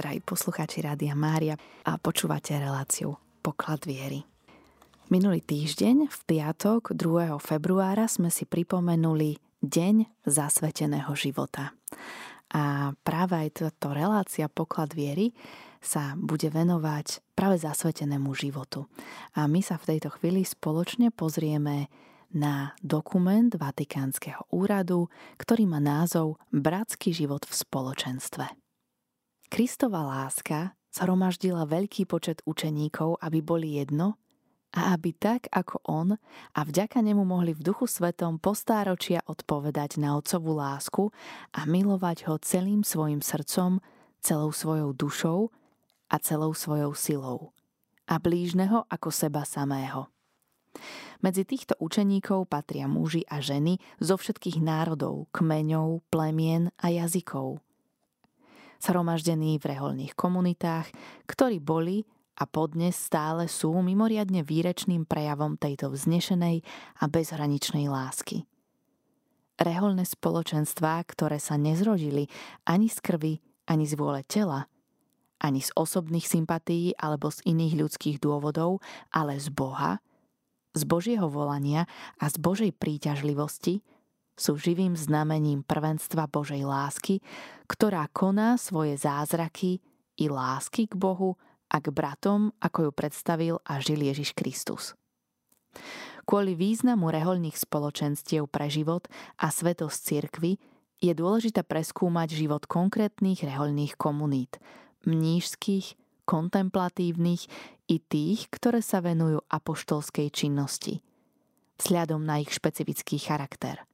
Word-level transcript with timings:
drahí 0.00 0.24
poslucháči 0.24 0.80
Rádia 0.80 1.12
Mária 1.12 1.60
a 1.84 2.00
počúvate 2.00 2.56
reláciu 2.56 3.20
Poklad 3.44 3.84
viery. 3.84 4.24
Minulý 5.12 5.44
týždeň, 5.44 6.08
v 6.08 6.20
piatok 6.24 6.96
2. 6.96 7.36
februára, 7.36 8.08
sme 8.08 8.32
si 8.32 8.48
pripomenuli 8.48 9.36
Deň 9.60 10.24
zasveteného 10.24 11.12
života. 11.12 11.76
A 12.48 12.96
práve 13.04 13.44
aj 13.44 13.48
táto 13.60 13.92
relácia 13.92 14.48
Poklad 14.48 14.96
viery 14.96 15.36
sa 15.84 16.16
bude 16.16 16.48
venovať 16.48 17.20
práve 17.36 17.60
zasvetenému 17.60 18.32
životu. 18.32 18.88
A 19.36 19.44
my 19.44 19.60
sa 19.60 19.76
v 19.76 19.84
tejto 19.84 20.16
chvíli 20.16 20.48
spoločne 20.48 21.12
pozrieme 21.12 21.92
na 22.32 22.72
dokument 22.80 23.52
Vatikánskeho 23.52 24.48
úradu, 24.48 25.12
ktorý 25.36 25.68
má 25.68 25.76
názov 25.76 26.40
Bratský 26.48 27.12
život 27.12 27.44
v 27.44 27.52
spoločenstve. 27.52 28.59
Kristova 29.50 30.06
láska 30.06 30.78
zhromaždila 30.94 31.66
veľký 31.66 32.06
počet 32.06 32.38
učeníkov, 32.46 33.18
aby 33.18 33.42
boli 33.42 33.82
jedno 33.82 34.14
a 34.70 34.94
aby 34.94 35.10
tak 35.10 35.50
ako 35.50 35.82
on 35.90 36.14
a 36.54 36.60
vďaka 36.62 37.02
nemu 37.02 37.26
mohli 37.26 37.50
v 37.50 37.66
duchu 37.66 37.90
svetom 37.90 38.38
postáročia 38.38 39.26
odpovedať 39.26 39.98
na 39.98 40.14
otcovú 40.14 40.54
lásku 40.54 41.10
a 41.50 41.66
milovať 41.66 42.30
ho 42.30 42.38
celým 42.38 42.86
svojim 42.86 43.18
srdcom, 43.18 43.82
celou 44.22 44.54
svojou 44.54 44.94
dušou 44.94 45.50
a 46.06 46.16
celou 46.22 46.54
svojou 46.54 46.94
silou 46.94 47.50
a 48.06 48.22
blížneho 48.22 48.86
ako 48.86 49.10
seba 49.10 49.42
samého. 49.42 50.14
Medzi 51.26 51.42
týchto 51.42 51.74
učeníkov 51.82 52.46
patria 52.46 52.86
muži 52.86 53.26
a 53.26 53.42
ženy 53.42 53.82
zo 53.98 54.14
všetkých 54.14 54.62
národov, 54.62 55.26
kmeňov, 55.34 56.06
plemien 56.06 56.70
a 56.78 56.94
jazykov. 56.94 57.58
Zhromaždení 58.80 59.60
v 59.60 59.76
reholných 59.76 60.16
komunitách, 60.16 60.88
ktorí 61.28 61.60
boli 61.60 62.08
a 62.40 62.48
podnes 62.48 62.96
stále 62.96 63.44
sú 63.44 63.76
mimoriadne 63.76 64.40
výrečným 64.40 65.04
prejavom 65.04 65.60
tejto 65.60 65.92
vznešenej 65.92 66.64
a 66.96 67.04
bezhraničnej 67.04 67.92
lásky. 67.92 68.48
Reholné 69.60 70.08
spoločenstvá, 70.08 71.04
ktoré 71.04 71.36
sa 71.36 71.60
nezrodili 71.60 72.32
ani 72.64 72.88
z 72.88 72.98
krvi, 73.04 73.34
ani 73.68 73.84
z 73.84 73.92
vôle 74.00 74.24
tela, 74.24 74.64
ani 75.44 75.60
z 75.60 75.68
osobných 75.76 76.24
sympatií 76.24 76.96
alebo 76.96 77.28
z 77.28 77.44
iných 77.44 77.84
ľudských 77.84 78.16
dôvodov, 78.16 78.80
ale 79.12 79.36
z 79.36 79.52
Boha, 79.52 80.00
z 80.72 80.88
Božieho 80.88 81.28
volania 81.28 81.84
a 82.16 82.32
z 82.32 82.40
Božej 82.40 82.72
príťažlivosti, 82.72 83.84
sú 84.40 84.56
živým 84.56 84.96
znamením 84.96 85.60
prvenstva 85.60 86.24
Božej 86.24 86.64
lásky, 86.64 87.20
ktorá 87.68 88.08
koná 88.08 88.56
svoje 88.56 88.96
zázraky 88.96 89.84
i 90.16 90.32
lásky 90.32 90.88
k 90.88 90.96
Bohu 90.96 91.36
a 91.68 91.76
k 91.76 91.92
bratom, 91.92 92.48
ako 92.56 92.88
ju 92.88 92.90
predstavil 92.96 93.54
a 93.68 93.76
žil 93.84 94.00
Ježiš 94.00 94.32
Kristus. 94.32 94.96
Kvôli 96.24 96.56
významu 96.56 97.12
reholných 97.12 97.60
spoločenstiev 97.60 98.48
pre 98.48 98.72
život 98.72 99.06
a 99.36 99.52
svetosť 99.52 99.98
cirkvy 100.00 100.56
je 101.00 101.12
dôležité 101.12 101.60
preskúmať 101.60 102.32
život 102.32 102.64
konkrétnych 102.64 103.44
reholných 103.44 103.94
komunít, 104.00 104.56
mnížských, 105.04 106.00
kontemplatívnych 106.24 107.44
i 107.90 107.96
tých, 107.98 108.46
ktoré 108.52 108.80
sa 108.84 109.02
venujú 109.02 109.42
apoštolskej 109.50 110.30
činnosti, 110.30 111.02
vzhľadom 111.82 112.22
na 112.22 112.38
ich 112.38 112.52
špecifický 112.54 113.18
charakter 113.18 113.89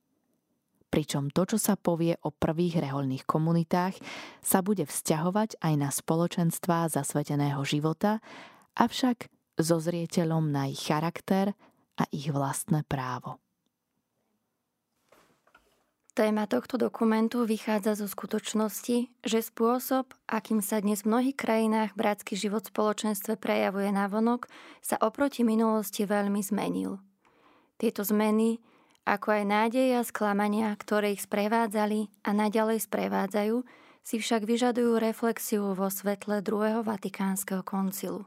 pričom 0.88 1.28
to, 1.34 1.44
čo 1.44 1.58
sa 1.58 1.74
povie 1.74 2.16
o 2.22 2.32
prvých 2.32 2.80
reholných 2.80 3.26
komunitách, 3.28 3.98
sa 4.40 4.62
bude 4.62 4.86
vzťahovať 4.86 5.60
aj 5.60 5.74
na 5.76 5.90
spoločenstvá 5.92 6.88
zasveteného 6.88 7.60
života, 7.66 8.24
avšak 8.78 9.28
so 9.56 9.80
zrieteľom 9.80 10.52
na 10.52 10.68
ich 10.68 10.80
charakter 10.80 11.56
a 11.96 12.04
ich 12.12 12.28
vlastné 12.28 12.84
právo. 12.84 13.40
Téma 16.16 16.48
tohto 16.48 16.80
dokumentu 16.80 17.44
vychádza 17.44 17.92
zo 18.00 18.08
skutočnosti, 18.08 19.12
že 19.20 19.38
spôsob, 19.44 20.16
akým 20.24 20.64
sa 20.64 20.80
dnes 20.80 21.04
v 21.04 21.12
mnohých 21.12 21.36
krajinách 21.36 21.92
bratský 21.92 22.40
život 22.40 22.64
v 22.64 22.72
spoločenstve 22.72 23.36
prejavuje 23.36 23.92
na 23.92 24.08
vonok, 24.08 24.48
sa 24.80 24.96
oproti 24.96 25.44
minulosti 25.44 26.08
veľmi 26.08 26.40
zmenil. 26.40 26.96
Tieto 27.76 28.00
zmeny 28.00 28.56
ako 29.06 29.38
aj 29.38 29.44
nádeje 29.46 29.94
a 29.94 30.02
sklamania, 30.02 30.74
ktoré 30.74 31.14
ich 31.14 31.22
sprevádzali 31.22 32.10
a 32.26 32.34
naďalej 32.34 32.90
sprevádzajú, 32.90 33.62
si 34.02 34.16
však 34.18 34.42
vyžadujú 34.42 34.98
reflexiu 34.98 35.72
vo 35.78 35.86
svetle 35.86 36.42
druhého 36.42 36.82
Vatikánskeho 36.82 37.62
koncilu. 37.62 38.26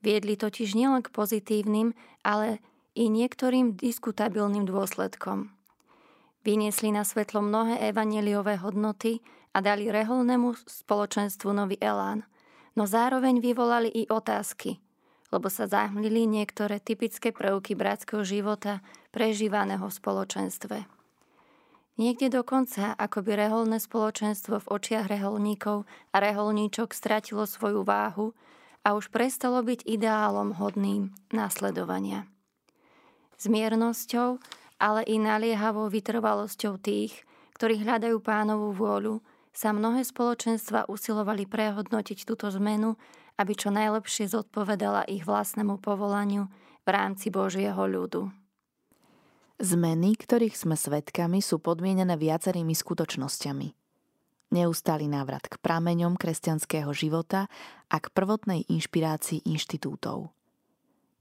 Viedli 0.00 0.40
totiž 0.40 0.72
nielen 0.72 1.04
k 1.04 1.12
pozitívnym, 1.12 1.92
ale 2.24 2.64
i 2.96 3.12
niektorým 3.12 3.76
diskutabilným 3.76 4.64
dôsledkom. 4.64 5.52
Vyniesli 6.44 6.92
na 6.92 7.04
svetlo 7.04 7.40
mnohé 7.40 7.80
evaneliové 7.88 8.60
hodnoty 8.60 9.24
a 9.56 9.64
dali 9.64 9.88
reholnému 9.88 10.56
spoločenstvu 10.64 11.52
nový 11.52 11.76
elán, 11.80 12.24
no 12.76 12.84
zároveň 12.88 13.40
vyvolali 13.40 13.92
i 13.92 14.08
otázky– 14.08 14.80
lebo 15.34 15.50
sa 15.50 15.66
zahmlili 15.66 16.30
niektoré 16.30 16.78
typické 16.78 17.34
prvky 17.34 17.74
bratského 17.74 18.22
života 18.22 18.78
prežívaného 19.14 19.86
v 19.86 19.94
spoločenstve. 19.94 20.76
Niekde 21.94 22.26
dokonca, 22.34 22.98
ako 22.98 23.22
by 23.22 23.32
reholné 23.38 23.78
spoločenstvo 23.78 24.66
v 24.66 24.70
očiach 24.74 25.06
reholníkov 25.06 25.86
a 26.10 26.16
reholníčok 26.18 26.90
stratilo 26.90 27.46
svoju 27.46 27.86
váhu 27.86 28.34
a 28.82 28.98
už 28.98 29.14
prestalo 29.14 29.62
byť 29.62 29.86
ideálom 29.86 30.58
hodným 30.58 31.14
následovania. 31.30 32.26
S 33.38 33.46
miernosťou, 33.46 34.42
ale 34.82 35.06
i 35.06 35.22
naliehavou 35.22 35.86
vytrvalosťou 35.86 36.82
tých, 36.82 37.22
ktorí 37.54 37.86
hľadajú 37.86 38.18
pánovú 38.18 38.74
vôľu, 38.74 39.22
sa 39.54 39.70
mnohé 39.70 40.02
spoločenstva 40.02 40.90
usilovali 40.90 41.46
prehodnotiť 41.46 42.26
túto 42.26 42.50
zmenu 42.50 42.98
aby 43.38 43.52
čo 43.54 43.74
najlepšie 43.74 44.30
zodpovedala 44.30 45.06
ich 45.10 45.26
vlastnému 45.26 45.82
povolaniu 45.82 46.46
v 46.86 46.88
rámci 46.88 47.34
Božieho 47.34 47.82
ľudu. 47.82 48.30
Zmeny, 49.62 50.18
ktorých 50.18 50.58
sme 50.58 50.74
svedkami, 50.74 51.38
sú 51.38 51.62
podmienené 51.62 52.18
viacerými 52.18 52.74
skutočnosťami. 52.74 53.68
Neustály 54.50 55.06
návrat 55.06 55.46
k 55.46 55.62
prameňom 55.62 56.18
kresťanského 56.18 56.90
života 56.90 57.46
a 57.86 57.96
k 58.02 58.10
prvotnej 58.10 58.66
inšpirácii 58.66 59.46
inštitútov. 59.46 60.34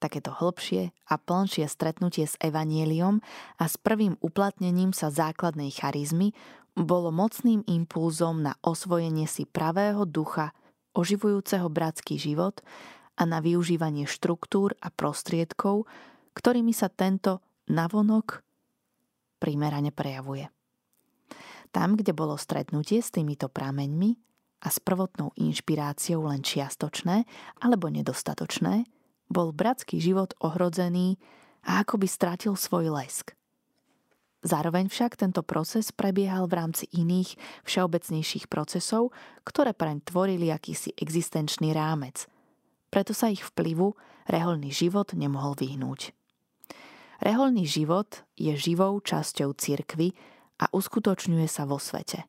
Takéto 0.01 0.33
hĺbšie 0.33 0.91
a 1.13 1.15
plnšie 1.15 1.69
stretnutie 1.69 2.25
s 2.25 2.33
evanieliom 2.41 3.21
a 3.61 3.65
s 3.69 3.77
prvým 3.77 4.17
uplatnením 4.19 4.97
sa 4.97 5.13
základnej 5.13 5.69
charizmy 5.69 6.33
bolo 6.73 7.13
mocným 7.13 7.61
impulzom 7.69 8.41
na 8.41 8.57
osvojenie 8.65 9.29
si 9.29 9.45
pravého 9.45 10.09
ducha 10.09 10.57
oživujúceho 10.97 11.69
bratský 11.69 12.17
život 12.17 12.65
a 13.13 13.29
na 13.29 13.45
využívanie 13.45 14.09
štruktúr 14.09 14.73
a 14.81 14.89
prostriedkov, 14.89 15.85
ktorými 16.33 16.73
sa 16.73 16.89
tento 16.89 17.45
navonok 17.69 18.41
primerane 19.39 19.91
prejavuje. 19.91 20.47
Tam, 21.73 21.97
kde 21.97 22.13
bolo 22.13 22.37
stretnutie 22.37 23.01
s 23.01 23.09
týmito 23.09 23.49
prameňmi 23.49 24.15
a 24.63 24.67
s 24.69 24.77
prvotnou 24.79 25.33
inšpiráciou 25.35 26.29
len 26.29 26.45
čiastočné 26.45 27.25
alebo 27.59 27.89
nedostatočné, 27.89 28.87
bol 29.27 29.51
bratský 29.51 29.97
život 29.97 30.37
ohrodzený 30.39 31.17
a 31.65 31.81
akoby 31.81 32.05
stratil 32.05 32.53
svoj 32.53 32.93
lesk– 32.93 33.33
Zároveň 34.43 34.91
však 34.91 35.15
tento 35.15 35.39
proces 35.39 35.95
prebiehal 35.95 36.51
v 36.51 36.59
rámci 36.59 36.85
iných, 36.91 37.39
všeobecnejších 37.63 38.51
procesov, 38.51 39.15
ktoré 39.47 39.71
preň 39.71 40.03
tvorili 40.03 40.51
akýsi 40.51 40.91
existenčný 40.99 41.71
rámec. 41.71 42.27
Preto 42.91 43.15
sa 43.15 43.31
ich 43.31 43.39
vplyvu 43.39 43.95
reholný 44.27 44.69
život 44.75 45.15
nemohol 45.15 45.55
vyhnúť. 45.55 46.11
Reholný 47.23 47.63
život 47.63 48.27
je 48.35 48.51
živou 48.59 48.99
časťou 48.99 49.55
cirkvy 49.55 50.11
a 50.59 50.67
uskutočňuje 50.75 51.47
sa 51.47 51.63
vo 51.63 51.79
svete. 51.79 52.27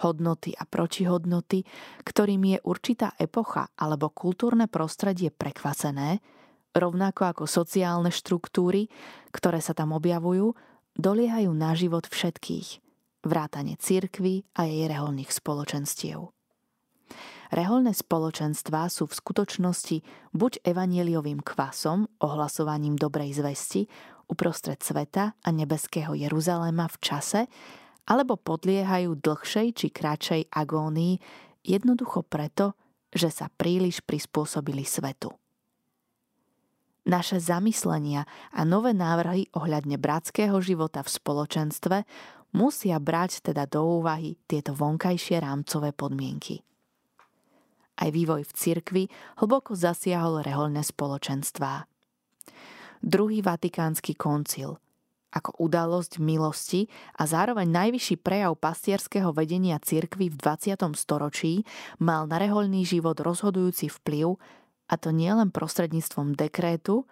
Hodnoty 0.00 0.56
a 0.56 0.64
protihodnoty, 0.64 1.68
ktorým 2.00 2.56
je 2.56 2.58
určitá 2.64 3.12
epocha 3.20 3.68
alebo 3.76 4.08
kultúrne 4.08 4.72
prostredie 4.72 5.28
prekvasené, 5.28 6.24
rovnako 6.72 7.28
ako 7.28 7.44
sociálne 7.44 8.08
štruktúry, 8.08 8.88
ktoré 9.36 9.60
sa 9.60 9.76
tam 9.76 9.92
objavujú, 9.92 10.56
doliehajú 10.96 11.52
na 11.52 11.76
život 11.76 12.08
všetkých, 12.08 12.80
vrátane 13.20 13.76
cirkvy 13.76 14.48
a 14.56 14.64
jej 14.64 14.88
reholných 14.88 15.28
spoločenstiev. 15.28 16.35
Reholné 17.54 17.94
spoločenstvá 17.94 18.90
sú 18.90 19.06
v 19.06 19.18
skutočnosti 19.18 19.96
buď 20.34 20.66
evanieliovým 20.66 21.42
kvasom, 21.44 22.10
ohlasovaním 22.22 22.98
dobrej 22.98 23.38
zvesti 23.38 23.86
uprostred 24.26 24.82
sveta 24.82 25.38
a 25.38 25.48
nebeského 25.54 26.14
Jeruzaléma 26.14 26.90
v 26.90 26.96
čase, 26.98 27.40
alebo 28.06 28.38
podliehajú 28.38 29.18
dlhšej 29.18 29.68
či 29.74 29.86
kratšej 29.90 30.42
agónii 30.50 31.14
jednoducho 31.66 32.22
preto, 32.26 32.74
že 33.10 33.30
sa 33.30 33.50
príliš 33.50 34.02
prispôsobili 34.02 34.86
svetu. 34.86 35.34
Naše 37.06 37.38
zamyslenia 37.38 38.26
a 38.50 38.66
nové 38.66 38.90
návrhy 38.90 39.46
ohľadne 39.54 39.94
bratského 39.94 40.58
života 40.58 41.06
v 41.06 41.14
spoločenstve 41.14 41.96
musia 42.50 42.98
brať 42.98 43.46
teda 43.46 43.70
do 43.70 44.02
úvahy 44.02 44.34
tieto 44.50 44.74
vonkajšie 44.74 45.38
rámcové 45.38 45.94
podmienky. 45.94 46.66
Aj 47.96 48.08
vývoj 48.12 48.44
v 48.44 48.52
cirkvi 48.52 49.04
hlboko 49.40 49.72
zasiahol 49.72 50.44
reholné 50.44 50.84
spoločenstvá. 50.84 51.88
Druhý 53.00 53.40
vatikánsky 53.44 54.16
koncil 54.16 54.80
ako 55.36 55.68
udalosť 55.68 56.16
milosti 56.16 56.88
a 57.20 57.28
zároveň 57.28 57.68
najvyšší 57.68 58.16
prejav 58.24 58.56
pastierského 58.56 59.36
vedenia 59.36 59.76
cirkvy 59.76 60.32
v 60.32 60.36
20. 60.40 60.80
storočí 60.96 61.68
mal 62.00 62.24
na 62.24 62.40
reholný 62.40 62.88
život 62.88 63.20
rozhodujúci 63.20 63.92
vplyv 64.00 64.40
a 64.88 64.94
to 64.96 65.12
nielen 65.12 65.52
prostredníctvom 65.52 66.32
dekrétu, 66.32 67.04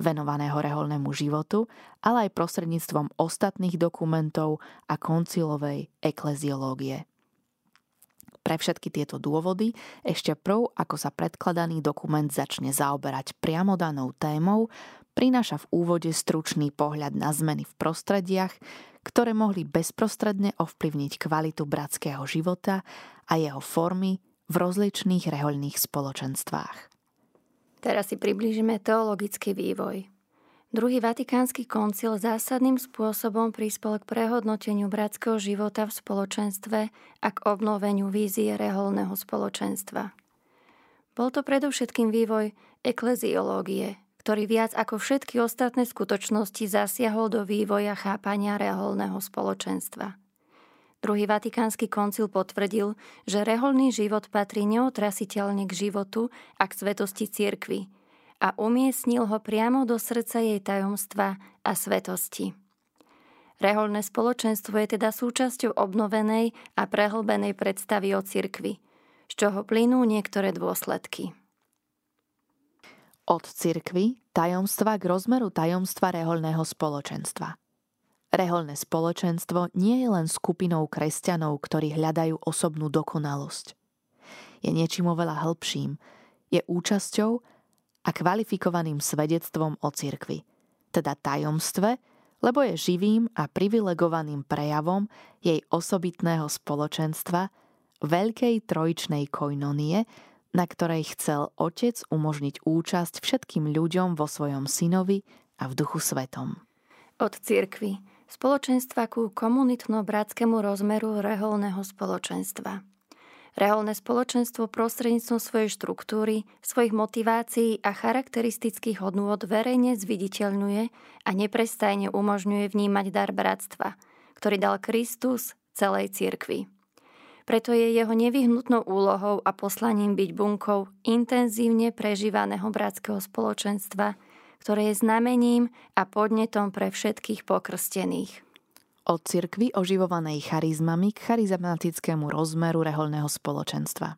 venovaného 0.00 0.56
reholnému 0.56 1.12
životu, 1.12 1.68
ale 2.00 2.26
aj 2.26 2.34
prostredníctvom 2.34 3.12
ostatných 3.20 3.76
dokumentov 3.76 4.64
a 4.88 4.96
koncilovej 4.96 5.92
ekleziológie. 6.00 7.04
Pre 8.42 8.58
všetky 8.58 8.90
tieto 8.90 9.22
dôvody 9.22 9.70
ešte 10.02 10.34
prv, 10.34 10.74
ako 10.74 10.98
sa 10.98 11.14
predkladaný 11.14 11.78
dokument 11.78 12.26
začne 12.26 12.74
zaoberať 12.74 13.38
priamo 13.38 13.78
danou 13.78 14.10
témou, 14.18 14.66
prináša 15.14 15.62
v 15.62 15.86
úvode 15.86 16.10
stručný 16.10 16.74
pohľad 16.74 17.14
na 17.14 17.30
zmeny 17.30 17.62
v 17.62 17.74
prostrediach, 17.78 18.52
ktoré 19.02 19.34
mohli 19.34 19.66
bezprostredne 19.66 20.54
ovplyvniť 20.58 21.12
kvalitu 21.18 21.66
bratského 21.66 22.22
života 22.26 22.86
a 23.26 23.34
jeho 23.38 23.58
formy 23.58 24.18
v 24.50 24.54
rozličných 24.58 25.30
rehoľných 25.30 25.76
spoločenstvách. 25.78 26.78
Teraz 27.82 28.14
si 28.14 28.16
priblížime 28.20 28.78
teologický 28.78 29.58
vývoj. 29.58 30.11
Druhý 30.72 31.04
vatikánsky 31.04 31.68
koncil 31.68 32.16
zásadným 32.16 32.80
spôsobom 32.80 33.52
prispel 33.52 34.00
k 34.00 34.08
prehodnoteniu 34.08 34.88
bratského 34.88 35.36
života 35.36 35.84
v 35.84 35.92
spoločenstve 35.92 36.80
a 37.20 37.28
k 37.28 37.38
obnoveniu 37.44 38.08
vízie 38.08 38.56
reholného 38.56 39.12
spoločenstva. 39.12 40.16
Bol 41.12 41.28
to 41.28 41.44
predovšetkým 41.44 42.08
vývoj 42.08 42.56
ekleziológie, 42.88 44.00
ktorý 44.24 44.48
viac 44.48 44.72
ako 44.72 44.96
všetky 44.96 45.44
ostatné 45.44 45.84
skutočnosti 45.84 46.64
zasiahol 46.64 47.28
do 47.28 47.44
vývoja 47.44 47.92
chápania 47.92 48.56
reholného 48.56 49.20
spoločenstva. 49.20 50.16
Druhý 51.04 51.28
vatikánsky 51.28 51.84
koncil 51.84 52.32
potvrdil, 52.32 52.96
že 53.28 53.44
reholný 53.44 53.92
život 53.92 54.24
patrí 54.32 54.64
neotrasiteľne 54.64 55.68
k 55.68 55.72
životu 55.76 56.32
a 56.56 56.64
k 56.64 56.72
svetosti 56.72 57.28
cirkvy 57.28 57.92
a 58.42 58.50
umiestnil 58.58 59.30
ho 59.30 59.38
priamo 59.38 59.86
do 59.86 59.94
srdca 60.02 60.42
jej 60.42 60.58
tajomstva 60.58 61.38
a 61.62 61.72
svetosti. 61.78 62.58
Reholné 63.62 64.02
spoločenstvo 64.02 64.74
je 64.82 64.98
teda 64.98 65.14
súčasťou 65.14 65.78
obnovenej 65.78 66.50
a 66.74 66.82
prehlbenej 66.90 67.54
predstavy 67.54 68.10
o 68.18 68.20
cirkvi, 68.26 68.82
z 69.30 69.34
čoho 69.38 69.62
plynú 69.62 70.02
niektoré 70.02 70.50
dôsledky. 70.50 71.30
Od 73.30 73.46
cirkvy 73.46 74.18
tajomstva 74.34 74.98
k 74.98 75.06
rozmeru 75.06 75.54
tajomstva 75.54 76.10
reholného 76.10 76.66
spoločenstva– 76.66 77.54
Reholné 78.32 78.80
spoločenstvo 78.80 79.76
nie 79.76 80.00
je 80.00 80.08
len 80.08 80.24
skupinou 80.24 80.88
kresťanov, 80.88 81.60
ktorí 81.68 81.92
hľadajú 81.92 82.40
osobnú 82.40 82.88
dokonalosť. 82.88 83.76
Je 84.64 84.72
niečím 84.72 85.12
oveľa 85.12 85.44
hĺbším. 85.44 86.00
Je 86.48 86.64
účasťou 86.64 87.44
a 88.02 88.10
kvalifikovaným 88.10 88.98
svedectvom 88.98 89.78
o 89.78 89.88
cirkvi, 89.94 90.42
teda 90.90 91.14
tajomstve, 91.18 91.98
lebo 92.42 92.58
je 92.66 92.74
živým 92.74 93.30
a 93.38 93.46
privilegovaným 93.46 94.42
prejavom 94.42 95.06
jej 95.38 95.62
osobitného 95.70 96.50
spoločenstva, 96.50 97.54
veľkej 98.02 98.66
trojičnej 98.66 99.30
koinonie, 99.30 100.04
na 100.52 100.64
ktorej 100.66 101.14
chcel 101.16 101.54
Otec 101.56 102.02
umožniť 102.10 102.66
účasť 102.66 103.22
všetkým 103.22 103.70
ľuďom 103.72 104.18
vo 104.18 104.26
svojom 104.26 104.66
synovi 104.66 105.22
a 105.62 105.70
v 105.70 105.72
duchu 105.78 106.02
svetom. 106.02 106.58
Od 107.22 107.32
cirkvy 107.38 108.02
spoločenstva 108.26 109.06
ku 109.06 109.30
komunitno-bratskému 109.30 110.58
rozmeru 110.58 111.22
reholného 111.22 111.80
spoločenstva. 111.80 112.91
Reholné 113.52 113.92
spoločenstvo 113.92 114.64
prostredníctvom 114.66 115.36
svojej 115.36 115.68
štruktúry, 115.68 116.48
svojich 116.64 116.96
motivácií 116.96 117.84
a 117.84 117.92
charakteristických 117.92 119.04
hodnôt 119.04 119.38
verejne 119.44 119.94
zviditeľňuje 119.96 120.82
a 121.24 121.30
neprestajne 121.36 122.08
umožňuje 122.08 122.72
vnímať 122.72 123.06
dar 123.12 123.30
bratstva, 123.36 124.00
ktorý 124.40 124.56
dal 124.56 124.80
Kristus 124.80 125.52
celej 125.76 126.16
cirkvi. 126.16 126.64
Preto 127.44 127.74
je 127.74 127.92
jeho 127.92 128.14
nevyhnutnou 128.14 128.86
úlohou 128.86 129.42
a 129.44 129.50
poslaním 129.52 130.16
byť 130.16 130.30
bunkou 130.32 130.88
intenzívne 131.04 131.92
prežívaného 131.92 132.70
bratského 132.72 133.20
spoločenstva– 133.20 134.14
ktoré 134.62 134.94
je 134.94 135.02
znamením 135.02 135.74
a 135.98 136.06
podnetom 136.06 136.70
pre 136.70 136.94
všetkých 136.94 137.42
pokrstených. 137.42 138.46
Od 139.02 139.18
cirkvy 139.26 139.74
oživovanej 139.74 140.46
charizmami 140.46 141.10
k 141.10 141.26
charizmatickému 141.26 142.30
rozmeru 142.30 142.86
reholného 142.86 143.26
spoločenstva. 143.26 144.14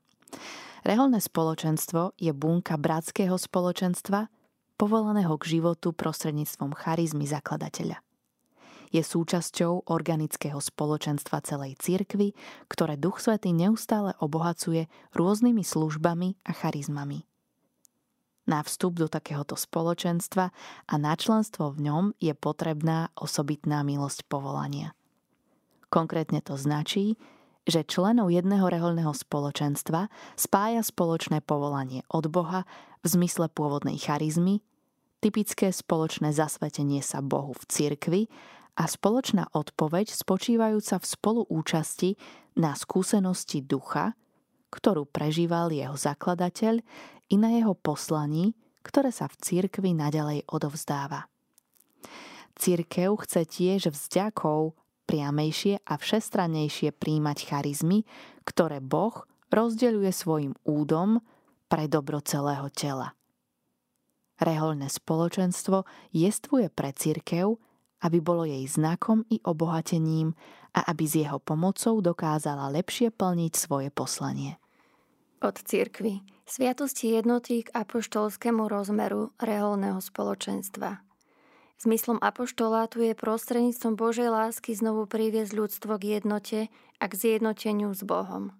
Reholné 0.84 1.24
spoločenstvo 1.24 2.12
je 2.20 2.28
bunka 2.36 2.76
bratského 2.76 3.32
spoločenstva, 3.40 4.28
povolaného 4.76 5.32
k 5.40 5.56
životu 5.56 5.96
prostredníctvom 5.96 6.76
charizmy 6.76 7.24
zakladateľa. 7.24 8.04
Je 8.92 9.00
súčasťou 9.00 9.88
organického 9.88 10.60
spoločenstva 10.60 11.40
celej 11.40 11.80
cirkvy, 11.80 12.36
ktoré 12.68 13.00
Duch 13.00 13.24
Svetý 13.24 13.56
neustále 13.56 14.12
obohacuje 14.20 14.92
rôznymi 15.16 15.64
službami 15.64 16.36
a 16.44 16.52
charizmami. 16.52 17.24
Na 18.44 18.60
vstup 18.60 19.00
do 19.00 19.08
takéhoto 19.08 19.56
spoločenstva 19.56 20.52
a 20.84 20.94
na 21.00 21.16
členstvo 21.16 21.72
v 21.72 21.88
ňom 21.88 22.04
je 22.20 22.36
potrebná 22.36 23.08
osobitná 23.16 23.80
milosť 23.80 24.28
povolania. 24.28 24.92
Konkrétne 25.88 26.44
to 26.44 26.60
značí, 26.60 27.16
že 27.64 27.88
členov 27.88 28.28
jedného 28.28 28.68
reholného 28.68 29.16
spoločenstva 29.16 30.12
spája 30.36 30.84
spoločné 30.84 31.40
povolanie 31.40 32.04
od 32.12 32.28
Boha 32.28 32.68
v 33.00 33.06
zmysle 33.08 33.48
pôvodnej 33.48 33.96
charizmy, 33.96 34.60
typické 35.24 35.72
spoločné 35.72 36.36
zasvetenie 36.36 37.00
sa 37.00 37.24
Bohu 37.24 37.56
v 37.56 37.64
cirkvi 37.64 38.22
a 38.76 38.84
spoločná 38.84 39.48
odpoveď 39.56 40.12
spočívajúca 40.12 41.00
v 41.00 41.06
spoluúčasti 41.08 42.10
na 42.60 42.76
skúsenosti 42.76 43.64
ducha, 43.64 44.12
ktorú 44.68 45.08
prežíval 45.08 45.70
jeho 45.70 45.94
zakladateľ 45.94 46.82
i 47.30 47.36
na 47.40 47.52
jeho 47.54 47.72
poslaní, 47.76 48.52
ktoré 48.84 49.08
sa 49.08 49.30
v 49.30 49.40
cirkvi 49.40 49.96
naďalej 49.96 50.44
odovzdáva. 50.48 51.28
Cirkev 52.54 53.18
chce 53.24 53.42
tiež 53.48 53.80
vzďakov 53.90 54.76
priamejšie 55.08 55.82
a 55.84 55.94
všestranejšie 55.98 56.94
príjmať 56.94 57.38
charizmy, 57.50 58.06
ktoré 58.46 58.78
Boh 58.78 59.26
rozdeľuje 59.50 60.10
svojim 60.12 60.54
údom 60.64 61.20
pre 61.66 61.90
dobro 61.90 62.20
celého 62.22 62.68
tela. 62.70 63.16
Reholné 64.38 64.90
spoločenstvo 64.90 65.86
jestvuje 66.10 66.68
pre 66.70 66.90
cirkev, 66.94 67.58
aby 68.04 68.18
bolo 68.20 68.44
jej 68.44 68.66
znakom 68.68 69.24
i 69.32 69.40
obohatením 69.42 70.36
a 70.76 70.90
aby 70.92 71.04
s 71.06 71.14
jeho 71.16 71.40
pomocou 71.40 72.02
dokázala 72.04 72.68
lepšie 72.68 73.14
plniť 73.14 73.52
svoje 73.54 73.88
poslanie 73.88 74.60
od 75.44 75.60
cirkvy, 75.60 76.24
sviatosti 76.44 77.16
jednoty 77.16 77.64
k 77.64 77.72
apoštolskému 77.72 78.68
rozmeru 78.68 79.32
reholného 79.40 80.00
spoločenstva. 80.00 81.00
Zmyslom 81.80 82.22
apoštolátu 82.22 83.02
je 83.02 83.18
prostredníctvom 83.18 83.98
Božej 83.98 84.30
lásky 84.30 84.72
znovu 84.72 85.04
priviesť 85.10 85.52
ľudstvo 85.52 85.98
k 86.00 86.20
jednote 86.20 86.58
a 87.00 87.04
k 87.10 87.12
zjednoteniu 87.12 87.92
s 87.92 88.06
Bohom. 88.06 88.54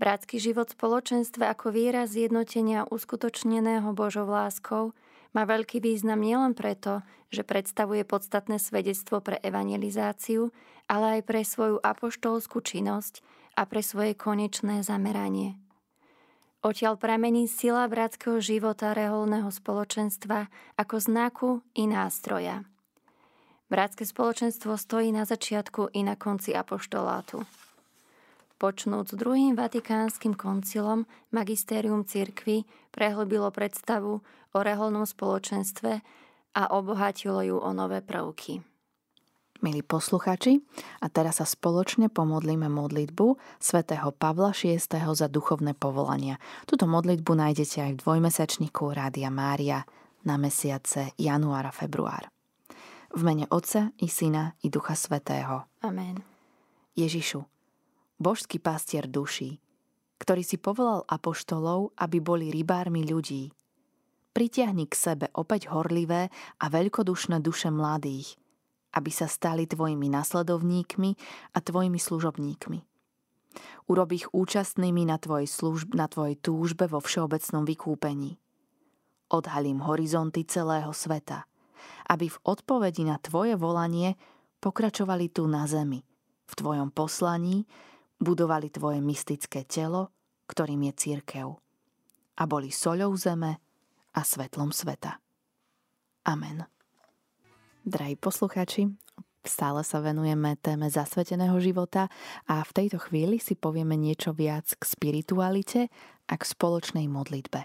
Bratský 0.00 0.40
život 0.40 0.72
spoločenstva 0.72 1.52
ako 1.52 1.76
výraz 1.76 2.16
zjednotenia 2.16 2.88
uskutočneného 2.88 3.92
Božou 3.92 4.24
láskou 4.24 4.96
má 5.36 5.44
veľký 5.44 5.84
význam 5.84 6.24
nielen 6.24 6.56
preto, 6.56 7.04
že 7.28 7.44
predstavuje 7.44 8.08
podstatné 8.08 8.56
svedectvo 8.56 9.20
pre 9.20 9.36
evangelizáciu, 9.44 10.48
ale 10.88 11.20
aj 11.20 11.22
pre 11.28 11.44
svoju 11.44 11.76
apoštolskú 11.84 12.64
činnosť 12.64 13.20
a 13.60 13.68
pre 13.68 13.84
svoje 13.84 14.16
konečné 14.16 14.80
zameranie. 14.80 15.60
Odtiaľ 16.60 17.00
pramení 17.00 17.48
sila 17.48 17.88
bratského 17.88 18.36
života 18.36 18.92
reholného 18.92 19.48
spoločenstva 19.48 20.52
ako 20.76 20.96
znaku 21.00 21.50
i 21.72 21.88
nástroja. 21.88 22.68
Bratské 23.72 24.04
spoločenstvo 24.04 24.76
stojí 24.76 25.08
na 25.08 25.24
začiatku 25.24 25.96
i 25.96 26.04
na 26.04 26.20
konci 26.20 26.52
apoštolátu. 26.52 27.48
počnúc 28.60 29.16
druhým 29.16 29.56
vatikánskym 29.56 30.36
koncilom 30.36 31.08
Magisterium 31.32 32.04
cirkvy 32.04 32.68
prehlbilo 32.92 33.48
predstavu 33.48 34.20
o 34.52 34.58
reholnom 34.60 35.08
spoločenstve 35.08 36.04
a 36.52 36.62
obohatilo 36.76 37.40
ju 37.40 37.56
o 37.56 37.70
nové 37.72 38.04
prvky. 38.04 38.69
Milí 39.60 39.84
posluchači, 39.84 40.64
a 41.04 41.12
teraz 41.12 41.36
sa 41.36 41.44
spoločne 41.44 42.08
pomodlíme 42.08 42.72
modlitbu 42.72 43.36
svätého 43.60 44.08
Pavla 44.08 44.56
VI. 44.56 44.80
za 45.12 45.28
duchovné 45.28 45.76
povolania. 45.76 46.40
Tuto 46.64 46.88
modlitbu 46.88 47.28
nájdete 47.28 47.84
aj 47.84 47.92
v 47.92 48.00
dvojmesačníku 48.00 48.88
Rádia 48.88 49.28
Mária 49.28 49.84
na 50.24 50.40
mesiace 50.40 51.12
január 51.20 51.68
a 51.68 51.76
február. 51.76 52.32
V 53.12 53.20
mene 53.20 53.44
Otca 53.52 53.92
i 54.00 54.08
Syna 54.08 54.56
i 54.64 54.72
Ducha 54.72 54.96
Svetého. 54.96 55.68
Amen. 55.84 56.24
Ježišu, 56.96 57.44
božský 58.16 58.64
pastier 58.64 59.04
duší, 59.12 59.60
ktorý 60.16 60.40
si 60.40 60.56
povolal 60.56 61.04
apoštolov, 61.04 61.92
aby 62.00 62.16
boli 62.16 62.48
rybármi 62.48 63.04
ľudí. 63.04 63.52
Pritiahni 64.32 64.88
k 64.88 64.96
sebe 64.96 65.26
opäť 65.36 65.68
horlivé 65.68 66.32
a 66.32 66.64
veľkodušné 66.72 67.44
duše 67.44 67.68
mladých, 67.68 68.39
aby 68.94 69.10
sa 69.10 69.30
stali 69.30 69.66
tvojimi 69.66 70.10
nasledovníkmi 70.10 71.10
a 71.54 71.58
tvojimi 71.62 71.98
služobníkmi. 71.98 72.78
Urob 73.90 74.10
ich 74.14 74.30
účastnými 74.30 75.06
na 75.06 75.18
tvojej, 75.18 75.50
služb, 75.50 75.98
na 75.98 76.06
tvojej 76.06 76.38
túžbe 76.38 76.86
vo 76.86 77.02
všeobecnom 77.02 77.66
vykúpení. 77.66 78.38
Odhalím 79.30 79.82
horizonty 79.82 80.46
celého 80.46 80.90
sveta, 80.94 81.46
aby 82.10 82.30
v 82.30 82.38
odpovedi 82.46 83.06
na 83.06 83.18
tvoje 83.18 83.54
volanie 83.58 84.14
pokračovali 84.62 85.30
tu 85.30 85.46
na 85.50 85.66
zemi, 85.66 86.02
v 86.46 86.52
tvojom 86.54 86.90
poslaní, 86.94 87.66
budovali 88.18 88.70
tvoje 88.70 88.98
mystické 89.02 89.66
telo, 89.66 90.10
ktorým 90.46 90.90
je 90.90 90.92
církev. 90.94 91.46
A 92.38 92.42
boli 92.46 92.70
soľou 92.70 93.14
zeme 93.14 93.58
a 94.14 94.20
svetlom 94.22 94.74
sveta. 94.74 95.18
Amen. 96.26 96.79
Drahí 97.80 98.12
poslucháči, 98.12 98.92
stále 99.40 99.80
sa 99.88 100.04
venujeme 100.04 100.52
téme 100.60 100.92
zasveteného 100.92 101.56
života 101.64 102.12
a 102.44 102.60
v 102.60 102.76
tejto 102.76 103.00
chvíli 103.00 103.40
si 103.40 103.56
povieme 103.56 103.96
niečo 103.96 104.36
viac 104.36 104.68
k 104.76 104.82
spiritualite 104.84 105.88
a 106.28 106.34
k 106.36 106.42
spoločnej 106.44 107.08
modlitbe. 107.08 107.64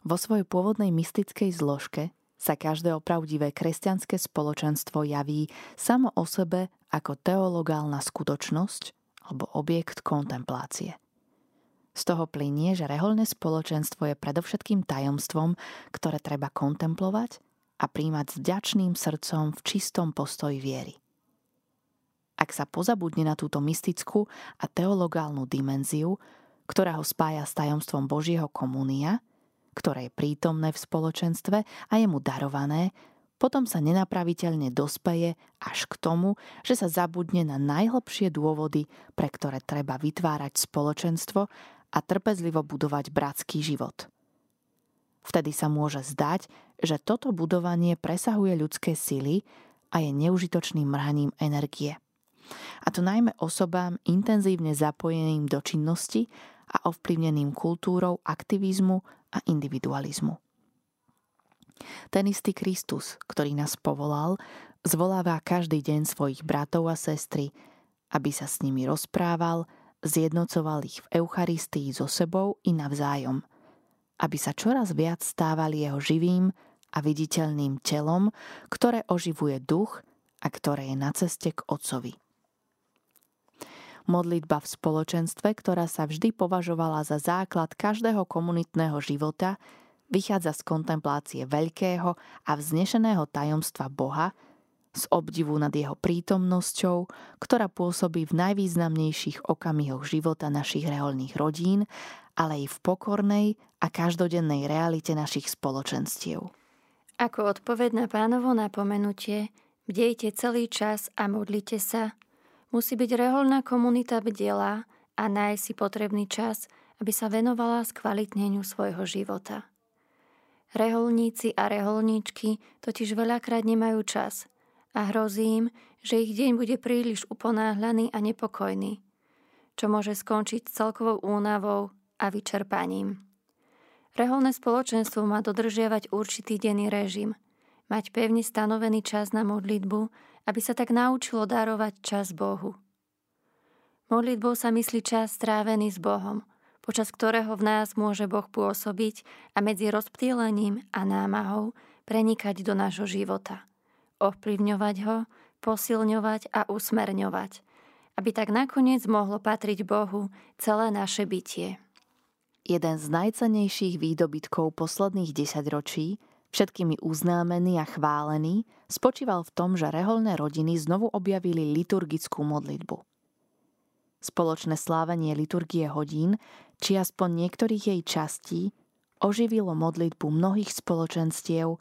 Vo 0.00 0.16
svojej 0.16 0.48
pôvodnej 0.48 0.96
mystickej 0.96 1.52
zložke 1.52 2.16
sa 2.40 2.56
každé 2.56 2.96
opravdivé 2.96 3.52
kresťanské 3.52 4.16
spoločenstvo 4.16 5.04
javí 5.04 5.52
samo 5.76 6.16
o 6.16 6.24
sebe 6.24 6.72
ako 6.88 7.20
teologálna 7.20 8.00
skutočnosť, 8.00 8.96
alebo 9.28 9.44
objekt 9.52 10.00
kontemplácie. 10.00 10.96
Z 11.92 12.02
toho 12.16 12.24
plinie, 12.24 12.72
že 12.72 12.88
reholné 12.88 13.28
spoločenstvo 13.28 14.08
je 14.08 14.16
predovšetkým 14.16 14.88
tajomstvom, 14.88 15.52
ktoré 15.92 16.16
treba 16.16 16.48
kontemplovať 16.48 17.44
a 17.76 17.84
príjmať 17.86 18.26
s 18.32 18.36
vďačným 18.40 18.92
srdcom 18.96 19.52
v 19.52 19.60
čistom 19.64 20.16
postoji 20.16 20.60
viery. 20.60 20.94
Ak 22.36 22.52
sa 22.52 22.68
pozabudne 22.68 23.24
na 23.24 23.34
túto 23.36 23.64
mystickú 23.64 24.28
a 24.60 24.68
teologálnu 24.68 25.48
dimenziu, 25.48 26.20
ktorá 26.68 27.00
ho 27.00 27.04
spája 27.04 27.48
s 27.48 27.56
tajomstvom 27.56 28.04
Božieho 28.04 28.52
komunia, 28.52 29.24
ktoré 29.72 30.08
je 30.08 30.16
prítomné 30.16 30.72
v 30.72 30.82
spoločenstve 30.82 31.58
a 31.64 31.94
je 31.96 32.06
mu 32.08 32.20
darované, 32.20 32.92
potom 33.36 33.68
sa 33.68 33.84
nenapraviteľne 33.84 34.72
dospeje 34.72 35.36
až 35.60 35.78
k 35.84 35.94
tomu, 36.00 36.40
že 36.64 36.72
sa 36.76 36.88
zabudne 36.88 37.44
na 37.44 37.60
najhlbšie 37.60 38.32
dôvody, 38.32 38.88
pre 39.12 39.28
ktoré 39.28 39.60
treba 39.60 40.00
vytvárať 40.00 40.56
spoločenstvo 40.56 41.40
a 41.92 41.98
trpezlivo 42.00 42.64
budovať 42.64 43.12
bratský 43.12 43.60
život. 43.60 44.08
Vtedy 45.26 45.50
sa 45.50 45.66
môže 45.66 46.06
zdať, 46.06 46.46
že 46.78 47.02
toto 47.02 47.34
budovanie 47.34 47.98
presahuje 47.98 48.54
ľudské 48.54 48.94
sily 48.94 49.42
a 49.90 49.98
je 49.98 50.14
neužitočným 50.14 50.86
mrhaním 50.86 51.34
energie. 51.42 51.98
A 52.86 52.94
to 52.94 53.02
najmä 53.02 53.34
osobám 53.42 53.98
intenzívne 54.06 54.70
zapojeným 54.70 55.50
do 55.50 55.58
činnosti 55.58 56.30
a 56.70 56.86
ovplyvneným 56.86 57.50
kultúrou 57.50 58.22
aktivizmu 58.22 59.02
a 59.34 59.42
individualizmu. 59.50 60.38
Ten 62.14 62.30
istý 62.30 62.54
Kristus, 62.54 63.18
ktorý 63.26 63.58
nás 63.58 63.74
povolal, 63.74 64.38
zvoláva 64.86 65.42
každý 65.42 65.82
deň 65.82 66.06
svojich 66.06 66.46
bratov 66.46 66.86
a 66.86 66.94
sestry, 66.94 67.50
aby 68.14 68.30
sa 68.30 68.46
s 68.46 68.62
nimi 68.62 68.86
rozprával, 68.86 69.66
zjednocoval 70.06 70.86
ich 70.86 71.02
v 71.02 71.20
Eucharistii 71.20 71.90
so 71.90 72.06
sebou 72.06 72.62
i 72.62 72.70
navzájom, 72.70 73.42
aby 74.20 74.36
sa 74.40 74.56
čoraz 74.56 74.96
viac 74.96 75.20
stávali 75.20 75.84
jeho 75.84 76.00
živým 76.00 76.52
a 76.92 76.98
viditeľným 77.04 77.82
telom, 77.84 78.32
ktoré 78.72 79.04
oživuje 79.10 79.60
duch 79.60 80.00
a 80.40 80.46
ktoré 80.48 80.92
je 80.92 80.96
na 80.96 81.10
ceste 81.12 81.52
k 81.52 81.60
Otcovi. 81.68 82.16
Modlitba 84.06 84.62
v 84.62 84.70
spoločenstve, 84.70 85.50
ktorá 85.58 85.90
sa 85.90 86.06
vždy 86.06 86.30
považovala 86.30 87.02
za 87.02 87.18
základ 87.18 87.74
každého 87.74 88.22
komunitného 88.22 89.02
života, 89.02 89.58
vychádza 90.06 90.54
z 90.54 90.62
kontemplácie 90.62 91.42
veľkého 91.42 92.14
a 92.46 92.52
vznešeného 92.54 93.26
tajomstva 93.26 93.90
Boha, 93.90 94.30
z 94.96 95.04
obdivu 95.12 95.58
nad 95.60 95.74
jeho 95.74 95.92
prítomnosťou, 95.92 97.10
ktorá 97.42 97.68
pôsobí 97.68 98.24
v 98.24 98.32
najvýznamnejších 98.32 99.44
okamihoch 99.44 100.08
života 100.08 100.48
našich 100.48 100.88
reholných 100.88 101.36
rodín, 101.36 101.84
ale 102.36 102.62
i 102.62 102.66
v 102.68 102.76
pokornej 102.84 103.56
a 103.80 103.88
každodennej 103.88 104.68
realite 104.68 105.16
našich 105.16 105.48
spoločenstiev. 105.48 106.52
Ako 107.16 107.48
odpoveď 107.48 107.96
na 107.96 108.06
pánovo 108.12 108.52
napomenutie, 108.52 109.48
bdejte 109.88 110.36
celý 110.36 110.68
čas 110.68 111.08
a 111.16 111.32
modlite 111.32 111.80
sa, 111.80 112.12
musí 112.68 112.92
byť 112.92 113.10
reholná 113.16 113.64
komunita 113.64 114.20
bdela 114.20 114.84
a 115.16 115.24
nájsť 115.24 115.62
si 115.64 115.72
potrebný 115.72 116.28
čas, 116.28 116.68
aby 117.00 117.12
sa 117.12 117.32
venovala 117.32 117.88
skvalitneniu 117.88 118.60
svojho 118.60 119.08
života. 119.08 119.64
Reholníci 120.76 121.56
a 121.56 121.72
reholníčky 121.72 122.60
totiž 122.84 123.16
veľakrát 123.16 123.64
nemajú 123.64 124.04
čas 124.04 124.44
a 124.92 125.08
hrozí 125.08 125.64
im, 125.64 125.66
že 126.04 126.20
ich 126.20 126.36
deň 126.36 126.60
bude 126.60 126.76
príliš 126.76 127.24
uponáhľaný 127.32 128.12
a 128.12 128.18
nepokojný, 128.20 129.00
čo 129.72 129.88
môže 129.88 130.12
skončiť 130.12 130.68
celkovou 130.68 131.24
únavou 131.24 131.96
a 132.16 132.32
vyčerpaním. 132.32 133.22
Reholné 134.16 134.56
spoločenstvo 134.56 135.28
má 135.28 135.44
dodržiavať 135.44 136.08
určitý 136.10 136.56
denný 136.56 136.88
režim, 136.88 137.36
mať 137.92 138.10
pevne 138.10 138.40
stanovený 138.40 139.04
čas 139.04 139.36
na 139.36 139.44
modlitbu, 139.44 140.00
aby 140.48 140.60
sa 140.60 140.72
tak 140.72 140.92
naučilo 140.92 141.44
darovať 141.44 142.00
čas 142.00 142.32
Bohu. 142.32 142.76
Modlitbou 144.08 144.56
sa 144.56 144.72
myslí 144.72 145.02
čas 145.02 145.36
strávený 145.36 145.92
s 145.92 145.98
Bohom– 146.00 146.42
počas 146.86 147.10
ktorého 147.10 147.58
v 147.58 147.66
nás 147.66 147.98
môže 147.98 148.30
Boh 148.30 148.46
pôsobiť 148.46 149.26
a 149.58 149.60
medzi 149.60 149.90
rozptýlením 149.90 150.86
a 150.94 151.02
námahou 151.02 151.74
prenikať 152.06 152.62
do 152.62 152.78
nášho 152.78 153.10
života, 153.10 153.66
ovplyvňovať 154.22 154.96
ho, 155.02 155.26
posilňovať 155.58 156.54
a 156.54 156.70
usmerňovať, 156.70 157.52
aby 158.14 158.30
tak 158.30 158.54
nakoniec 158.54 159.02
mohlo 159.10 159.42
patriť 159.42 159.82
Bohu 159.82 160.30
celé 160.62 160.94
naše 160.94 161.26
bytie. 161.26 161.82
Jeden 162.66 162.98
z 162.98 163.06
najcenejších 163.06 164.02
výdobytkov 164.02 164.74
posledných 164.74 165.30
desaťročí, 165.30 166.18
všetkými 166.50 166.98
uznámený 166.98 167.78
a 167.78 167.86
chválený, 167.86 168.66
spočíval 168.90 169.46
v 169.46 169.54
tom, 169.54 169.78
že 169.78 169.94
reholné 169.94 170.34
rodiny 170.34 170.74
znovu 170.74 171.06
objavili 171.14 171.70
liturgickú 171.70 172.42
modlitbu– 172.42 172.98
Spoločné 174.26 174.74
slávenie 174.74 175.38
liturgie 175.38 175.86
hodín, 175.86 176.40
či 176.82 176.98
aspoň 176.98 177.46
niektorých 177.46 177.84
jej 177.94 178.02
častí, 178.02 178.62
oživilo 179.22 179.76
modlitbu 179.78 180.26
mnohých 180.26 180.72
spoločenstiev 180.72 181.78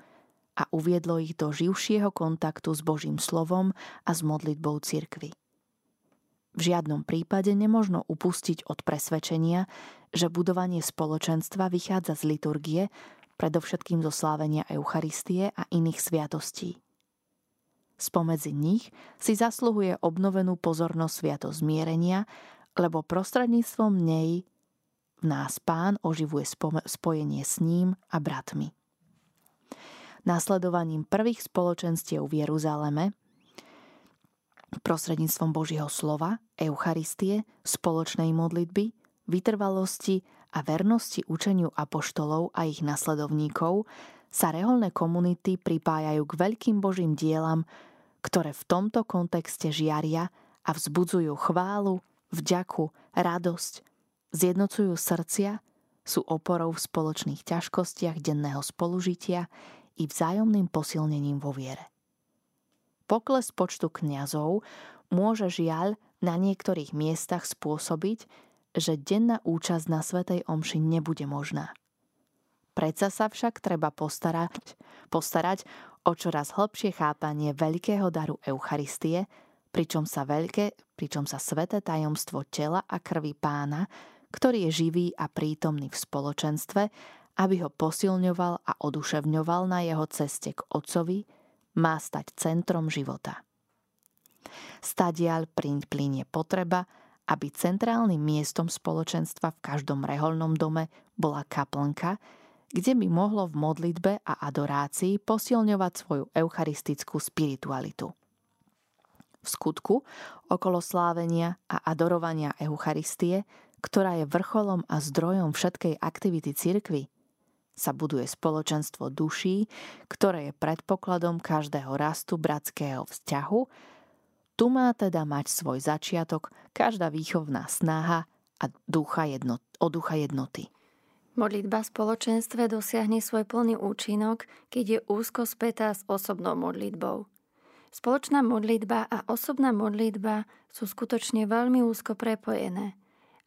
a 0.55 0.63
uviedlo 0.69 1.19
ich 1.19 1.33
do 1.33 1.49
živšieho 1.49 2.13
kontaktu 2.13 2.69
s 2.69 2.85
Božím 2.85 3.17
slovom 3.17 3.73
a 4.05 4.11
s 4.13 4.21
modlitbou 4.21 4.77
cirkvy. 4.83 5.33
V 6.55 6.71
žiadnom 6.71 7.03
prípade 7.03 7.51
nemožno 7.51 8.07
upustiť 8.07 8.63
od 8.71 8.79
presvedčenia, 8.87 9.67
že 10.15 10.31
budovanie 10.31 10.79
spoločenstva 10.79 11.67
vychádza 11.67 12.15
z 12.15 12.23
liturgie, 12.31 12.83
predovšetkým 13.35 13.99
zo 13.99 14.11
slávenia 14.15 14.63
Eucharistie 14.71 15.51
a 15.51 15.67
iných 15.67 15.99
sviatostí. 15.99 16.79
Spomedzi 17.99 18.55
nich 18.55 18.91
si 19.19 19.35
zasluhuje 19.35 19.99
obnovenú 19.99 20.55
pozornosť 20.55 21.13
sviato 21.15 21.47
zmierenia, 21.51 22.27
lebo 22.75 23.03
prostredníctvom 23.03 23.91
nej 23.91 24.47
v 25.19 25.23
nás 25.23 25.59
pán 25.63 25.99
oživuje 26.03 26.43
spojenie 26.87 27.43
s 27.43 27.63
ním 27.63 27.95
a 28.11 28.19
bratmi. 28.19 28.71
Následovaním 30.27 31.03
prvých 31.07 31.43
spoločenstiev 31.47 32.23
v 32.27 32.43
Jeruzaleme 32.43 33.15
prostredníctvom 34.81 35.51
Božieho 35.53 35.87
slova, 35.91 36.41
Eucharistie, 36.57 37.47
spoločnej 37.63 38.31
modlitby, 38.31 38.91
vytrvalosti 39.29 40.25
a 40.55 40.63
vernosti 40.63 41.23
učeniu 41.27 41.71
apoštolov 41.75 42.55
a 42.55 42.67
ich 42.67 42.79
nasledovníkov 42.79 43.87
sa 44.31 44.51
reholné 44.51 44.91
komunity 44.91 45.55
pripájajú 45.55 46.23
k 46.27 46.33
veľkým 46.35 46.83
Božím 46.83 47.15
dielam, 47.15 47.63
ktoré 48.19 48.51
v 48.51 48.63
tomto 48.67 49.07
kontexte 49.07 49.71
žiaria 49.71 50.27
a 50.65 50.69
vzbudzujú 50.75 51.31
chválu, 51.39 52.03
vďaku, 52.35 52.91
radosť, 53.15 53.73
zjednocujú 54.35 54.91
srdcia, 54.97 55.63
sú 56.05 56.21
oporou 56.27 56.75
v 56.75 56.83
spoločných 56.83 57.41
ťažkostiach 57.47 58.19
denného 58.21 58.59
spolužitia 58.59 59.47
i 59.97 60.03
vzájomným 60.05 60.67
posilnením 60.67 61.39
vo 61.39 61.55
viere. 61.55 61.94
Pokles 63.05 63.53
počtu 63.53 63.89
kňazov 63.89 64.65
môže 65.13 65.47
žiaľ 65.49 65.97
na 66.25 66.35
niektorých 66.41 66.91
miestach 66.91 67.45
spôsobiť, 67.45 68.25
že 68.75 68.99
denná 68.99 69.39
účasť 69.45 69.85
na 69.87 70.01
Svetej 70.01 70.43
Omši 70.49 70.81
nebude 70.81 71.23
možná. 71.29 71.71
Predsa 72.75 73.07
sa 73.07 73.31
však 73.31 73.63
treba 73.63 73.87
postarať, 73.87 74.75
postarať 75.07 75.63
o 76.03 76.11
čoraz 76.11 76.51
hlbšie 76.59 76.91
chápanie 76.91 77.55
veľkého 77.55 78.11
daru 78.11 78.35
Eucharistie, 78.43 79.31
pričom 79.71 80.03
sa, 80.03 80.27
veľké, 80.27 80.75
pričom 80.99 81.23
sa 81.23 81.39
sveté 81.39 81.79
tajomstvo 81.79 82.43
tela 82.51 82.83
a 82.83 82.99
krvi 82.99 83.31
pána, 83.31 83.87
ktorý 84.31 84.67
je 84.67 84.71
živý 84.83 85.07
a 85.15 85.31
prítomný 85.31 85.87
v 85.87 85.95
spoločenstve, 85.95 86.83
aby 87.39 87.55
ho 87.63 87.71
posilňoval 87.71 88.63
a 88.63 88.71
oduševňoval 88.79 89.61
na 89.71 89.79
jeho 89.87 90.03
ceste 90.11 90.55
k 90.55 90.59
Otcovi, 90.71 91.23
má 91.79 91.99
stať 91.99 92.35
centrom 92.35 92.87
života. 92.91 93.43
Stadial 94.79 95.49
plinie 95.49 96.23
potreba, 96.29 96.85
aby 97.25 97.49
centrálnym 97.49 98.21
miestom 98.21 98.69
spoločenstva 98.69 99.49
v 99.57 99.61
každom 99.63 100.05
reholnom 100.05 100.53
dome 100.53 100.93
bola 101.17 101.41
kaplnka, 101.47 102.21
kde 102.69 102.93
by 102.93 103.07
mohlo 103.09 103.49
v 103.49 103.55
modlitbe 103.57 104.21
a 104.21 104.33
adorácii 104.45 105.17
posilňovať 105.21 105.93
svoju 105.95 106.25
eucharistickú 106.35 107.17
spiritualitu. 107.17 108.13
V 109.45 109.47
skutku, 109.47 110.01
okolo 110.49 110.81
slávenia 110.81 111.61
a 111.69 111.77
adorovania 111.85 112.57
Eucharistie, 112.57 113.45
ktorá 113.81 114.17
je 114.17 114.25
vrcholom 114.25 114.81
a 114.89 114.97
zdrojom 114.97 115.53
všetkej 115.53 116.01
aktivity 116.01 116.57
cirkvy, 116.57 117.05
sa 117.75 117.91
buduje 117.91 118.23
spoločenstvo 118.23 119.11
duší, 119.11 119.67
ktoré 120.07 120.49
je 120.49 120.53
predpokladom 120.55 121.43
každého 121.43 121.91
rastu 121.99 122.39
bratského 122.39 123.03
vzťahu. 123.03 123.61
Tu 124.55 124.65
má 124.71 124.95
teda 124.95 125.27
mať 125.27 125.51
svoj 125.51 125.83
začiatok 125.83 126.55
každá 126.71 127.11
výchovná 127.11 127.67
snaha 127.67 128.23
a 128.63 128.65
ducha 128.87 129.27
jedno, 129.27 129.59
o 129.83 129.91
ducha 129.91 130.15
jednoty. 130.15 130.71
Modlitba 131.35 131.83
v 131.83 131.91
spoločenstve 131.91 132.71
dosiahne 132.71 133.19
svoj 133.19 133.43
plný 133.43 133.75
účinok, 133.75 134.47
keď 134.71 134.85
je 134.87 134.99
úzko 135.11 135.43
spätá 135.43 135.91
s 135.91 136.07
osobnou 136.07 136.55
modlitbou. 136.55 137.27
Spoločná 137.91 138.39
modlitba 138.39 139.03
a 139.11 139.27
osobná 139.27 139.75
modlitba 139.75 140.47
sú 140.71 140.87
skutočne 140.87 141.43
veľmi 141.43 141.83
úzko 141.83 142.15
prepojené 142.15 142.95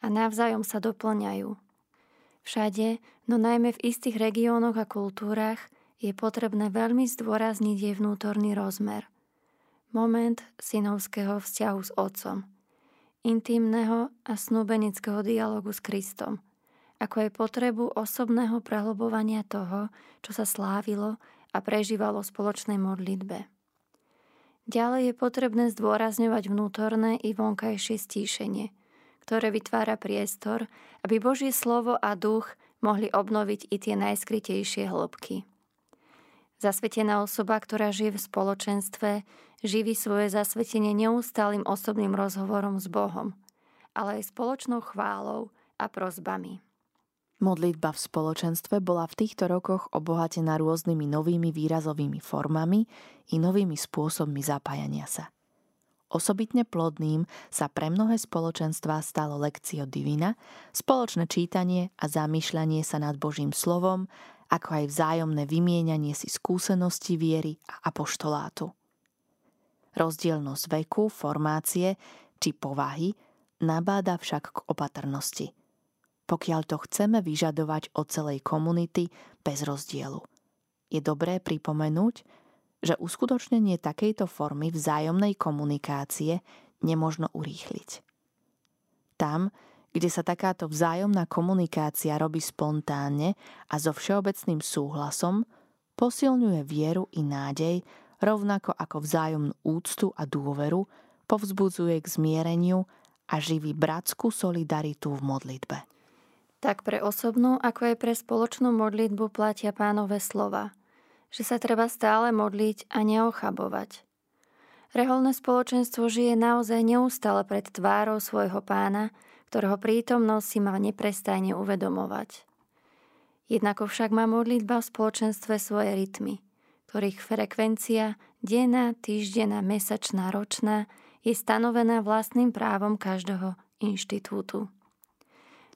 a 0.04 0.06
navzájom 0.12 0.64
sa 0.64 0.84
doplňajú. 0.84 1.67
Všade, 2.48 2.96
no 3.28 3.36
najmä 3.36 3.76
v 3.76 3.92
istých 3.92 4.16
regiónoch 4.16 4.80
a 4.80 4.88
kultúrach, 4.88 5.60
je 6.00 6.16
potrebné 6.16 6.72
veľmi 6.72 7.04
zdôrazniť 7.04 7.76
jej 7.76 7.92
vnútorný 7.92 8.56
rozmer. 8.56 9.04
Moment 9.92 10.40
synovského 10.56 11.44
vzťahu 11.44 11.80
s 11.84 11.92
otcom, 11.92 12.48
intimného 13.20 14.08
a 14.24 14.32
snúbenického 14.32 15.20
dialogu 15.20 15.76
s 15.76 15.84
Kristom, 15.84 16.40
ako 16.96 17.28
aj 17.28 17.36
potrebu 17.36 17.84
osobného 17.92 18.64
prehlbovania 18.64 19.44
toho, 19.44 19.92
čo 20.24 20.32
sa 20.32 20.48
slávilo 20.48 21.20
a 21.52 21.60
prežívalo 21.60 22.24
v 22.24 22.32
spoločnej 22.32 22.80
modlitbe. 22.80 23.44
Ďalej 24.72 25.12
je 25.12 25.14
potrebné 25.20 25.68
zdôrazňovať 25.68 26.48
vnútorné 26.48 27.20
i 27.20 27.36
vonkajšie 27.36 28.00
stíšenie– 28.00 28.72
ktoré 29.28 29.52
vytvára 29.52 30.00
priestor, 30.00 30.72
aby 31.04 31.20
Božie 31.20 31.52
slovo 31.52 32.00
a 32.00 32.16
duch 32.16 32.48
mohli 32.80 33.12
obnoviť 33.12 33.68
i 33.68 33.76
tie 33.76 33.92
najskrytejšie 33.92 34.88
hĺbky. 34.88 35.44
Zasvetená 36.56 37.20
osoba, 37.20 37.60
ktorá 37.60 37.92
žije 37.92 38.16
v 38.16 38.24
spoločenstve, 38.24 39.10
živí 39.60 39.92
svoje 39.92 40.32
zasvetenie 40.32 40.96
neustálým 40.96 41.60
osobným 41.68 42.16
rozhovorom 42.16 42.80
s 42.80 42.88
Bohom, 42.88 43.36
ale 43.92 44.24
aj 44.24 44.32
spoločnou 44.32 44.80
chválou 44.80 45.52
a 45.76 45.92
prozbami. 45.92 46.64
Modlitba 47.44 47.92
v 47.94 48.00
spoločenstve 48.00 48.80
bola 48.80 49.04
v 49.06 49.28
týchto 49.28 49.46
rokoch 49.46 49.92
obohatená 49.92 50.56
rôznymi 50.58 51.04
novými 51.04 51.52
výrazovými 51.52 52.18
formami 52.18 52.88
i 53.30 53.36
novými 53.38 53.76
spôsobmi 53.76 54.40
zapájania 54.40 55.04
sa. 55.04 55.30
Osobitne 56.08 56.64
plodným 56.64 57.28
sa 57.52 57.68
pre 57.68 57.92
mnohé 57.92 58.16
spoločenstva 58.16 59.04
stalo 59.04 59.36
lekcio 59.36 59.84
divina, 59.84 60.32
spoločné 60.72 61.28
čítanie 61.28 61.92
a 62.00 62.08
zamýšľanie 62.08 62.80
sa 62.80 62.96
nad 62.96 63.20
Božím 63.20 63.52
slovom, 63.52 64.08
ako 64.48 64.68
aj 64.80 64.84
vzájomné 64.88 65.44
vymienianie 65.44 66.16
si 66.16 66.32
skúseností 66.32 67.20
viery 67.20 67.60
a 67.68 67.92
apoštolátu. 67.92 68.72
Rozdielnosť 69.92 70.64
veku, 70.72 71.12
formácie 71.12 72.00
či 72.40 72.56
povahy 72.56 73.12
nabáda 73.60 74.16
však 74.16 74.44
k 74.48 74.58
opatrnosti. 74.64 75.52
Pokiaľ 76.24 76.60
to 76.64 76.76
chceme 76.88 77.20
vyžadovať 77.20 77.92
od 77.92 78.06
celej 78.08 78.40
komunity 78.40 79.12
bez 79.44 79.64
rozdielu. 79.64 80.24
Je 80.88 81.04
dobré 81.04 81.36
pripomenúť, 81.40 82.24
že 82.78 82.94
uskutočnenie 82.94 83.82
takejto 83.82 84.30
formy 84.30 84.70
vzájomnej 84.70 85.34
komunikácie 85.34 86.40
nemožno 86.82 87.26
urýchliť. 87.34 88.06
Tam, 89.18 89.50
kde 89.90 90.08
sa 90.12 90.22
takáto 90.22 90.70
vzájomná 90.70 91.26
komunikácia 91.26 92.14
robí 92.14 92.38
spontánne 92.38 93.34
a 93.66 93.74
so 93.82 93.90
všeobecným 93.90 94.62
súhlasom, 94.62 95.42
posilňuje 95.98 96.62
vieru 96.62 97.10
i 97.18 97.26
nádej, 97.26 97.82
rovnako 98.22 98.70
ako 98.78 98.96
vzájomnú 99.02 99.54
úctu 99.66 100.14
a 100.14 100.22
dôveru, 100.22 100.86
povzbudzuje 101.26 101.98
k 101.98 102.06
zmiereniu 102.06 102.86
a 103.26 103.42
živí 103.42 103.74
bratskú 103.74 104.30
solidaritu 104.30 105.18
v 105.18 105.22
modlitbe. 105.26 105.78
Tak 106.58 106.82
pre 106.86 107.02
osobnú, 107.02 107.58
ako 107.58 107.94
aj 107.94 107.96
pre 107.98 108.14
spoločnú 108.14 108.70
modlitbu 108.70 109.34
platia 109.34 109.74
pánové 109.74 110.22
slova– 110.22 110.70
že 111.28 111.42
sa 111.44 111.60
treba 111.60 111.86
stále 111.88 112.32
modliť 112.32 112.88
a 112.92 113.04
neochabovať. 113.04 114.04
Reholné 114.96 115.36
spoločenstvo 115.36 116.08
žije 116.08 116.32
naozaj 116.32 116.80
neustále 116.80 117.44
pred 117.44 117.68
tvárou 117.68 118.16
svojho 118.24 118.64
pána, 118.64 119.12
ktorého 119.52 119.76
prítomnosť 119.76 120.46
si 120.48 120.58
má 120.64 120.76
neprestajne 120.80 121.52
uvedomovať. 121.56 122.48
Jednako 123.48 123.88
však 123.88 124.12
má 124.12 124.28
modlitba 124.28 124.80
v 124.80 124.88
spoločenstve 124.92 125.56
svoje 125.56 125.92
rytmy, 125.96 126.40
ktorých 126.88 127.20
frekvencia 127.20 128.20
denná, 128.44 128.92
týždenná, 128.96 129.64
mesačná, 129.64 130.28
ročná 130.28 130.88
je 131.24 131.32
stanovená 131.32 132.04
vlastným 132.04 132.52
právom 132.52 133.00
každého 133.00 133.56
inštitútu. 133.80 134.68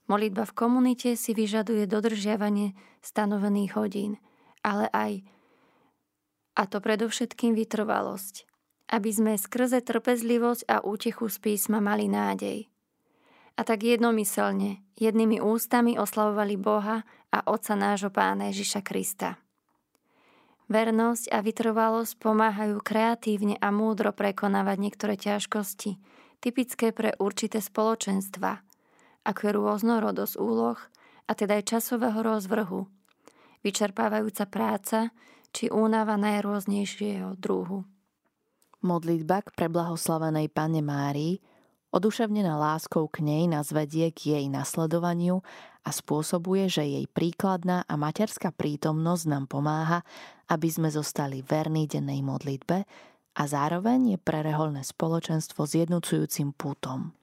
Modlitba 0.08 0.44
v 0.44 0.56
komunite 0.56 1.10
si 1.16 1.32
vyžaduje 1.32 1.88
dodržiavanie 1.88 2.76
stanovených 3.00 3.72
hodín, 3.76 4.20
ale 4.60 4.92
aj 4.92 5.24
a 6.52 6.68
to 6.68 6.78
predovšetkým 6.84 7.56
vytrvalosť, 7.56 8.44
aby 8.92 9.10
sme 9.10 9.32
skrze 9.40 9.80
trpezlivosť 9.80 10.68
a 10.68 10.84
útechu 10.84 11.32
z 11.32 11.36
písma 11.40 11.80
mali 11.80 12.12
nádej. 12.12 12.68
A 13.56 13.60
tak 13.64 13.84
jednomyselne, 13.84 14.80
jednými 14.96 15.40
ústami 15.40 16.00
oslavovali 16.00 16.56
Boha 16.56 17.04
a 17.32 17.38
Otca 17.48 17.76
nášho 17.76 18.12
Pána 18.12 18.48
Ježiša 18.52 18.80
Krista. 18.80 19.40
Vernosť 20.72 21.28
a 21.28 21.44
vytrvalosť 21.44 22.16
pomáhajú 22.16 22.80
kreatívne 22.80 23.60
a 23.60 23.68
múdro 23.68 24.08
prekonávať 24.16 24.76
niektoré 24.80 25.14
ťažkosti, 25.20 26.00
typické 26.40 26.96
pre 26.96 27.12
určité 27.20 27.60
spoločenstva, 27.60 28.64
ako 29.28 29.40
je 29.44 29.52
rôznorodosť 29.52 30.34
úloh 30.40 30.80
a 31.28 31.32
teda 31.36 31.60
aj 31.60 31.76
časového 31.76 32.24
rozvrhu, 32.24 32.88
vyčerpávajúca 33.62 34.44
práca 34.48 35.12
či 35.52 35.68
únava 35.68 36.16
najrôznejšieho 36.16 37.36
druhu. 37.36 37.84
Modlitba 38.82 39.46
k 39.46 39.54
preblahoslavenej 39.54 40.50
Pane 40.50 40.82
Márii, 40.82 41.38
oduševnená 41.94 42.58
láskou 42.58 43.06
k 43.06 43.22
nej 43.22 43.46
nás 43.46 43.70
vedie 43.70 44.10
k 44.10 44.34
jej 44.34 44.44
nasledovaniu 44.50 45.44
a 45.86 45.90
spôsobuje, 45.92 46.66
že 46.66 46.82
jej 46.82 47.06
príkladná 47.06 47.86
a 47.86 47.94
materská 47.94 48.50
prítomnosť 48.50 49.24
nám 49.28 49.44
pomáha, 49.46 50.02
aby 50.50 50.66
sme 50.66 50.88
zostali 50.90 51.44
verní 51.46 51.86
dennej 51.86 52.24
modlitbe 52.26 52.82
a 53.32 53.42
zároveň 53.46 54.16
je 54.16 54.18
pre 54.18 54.42
reholné 54.42 54.82
spoločenstvo 54.82 55.62
zjednocujúcim 55.68 56.52
pútom. 56.56 57.14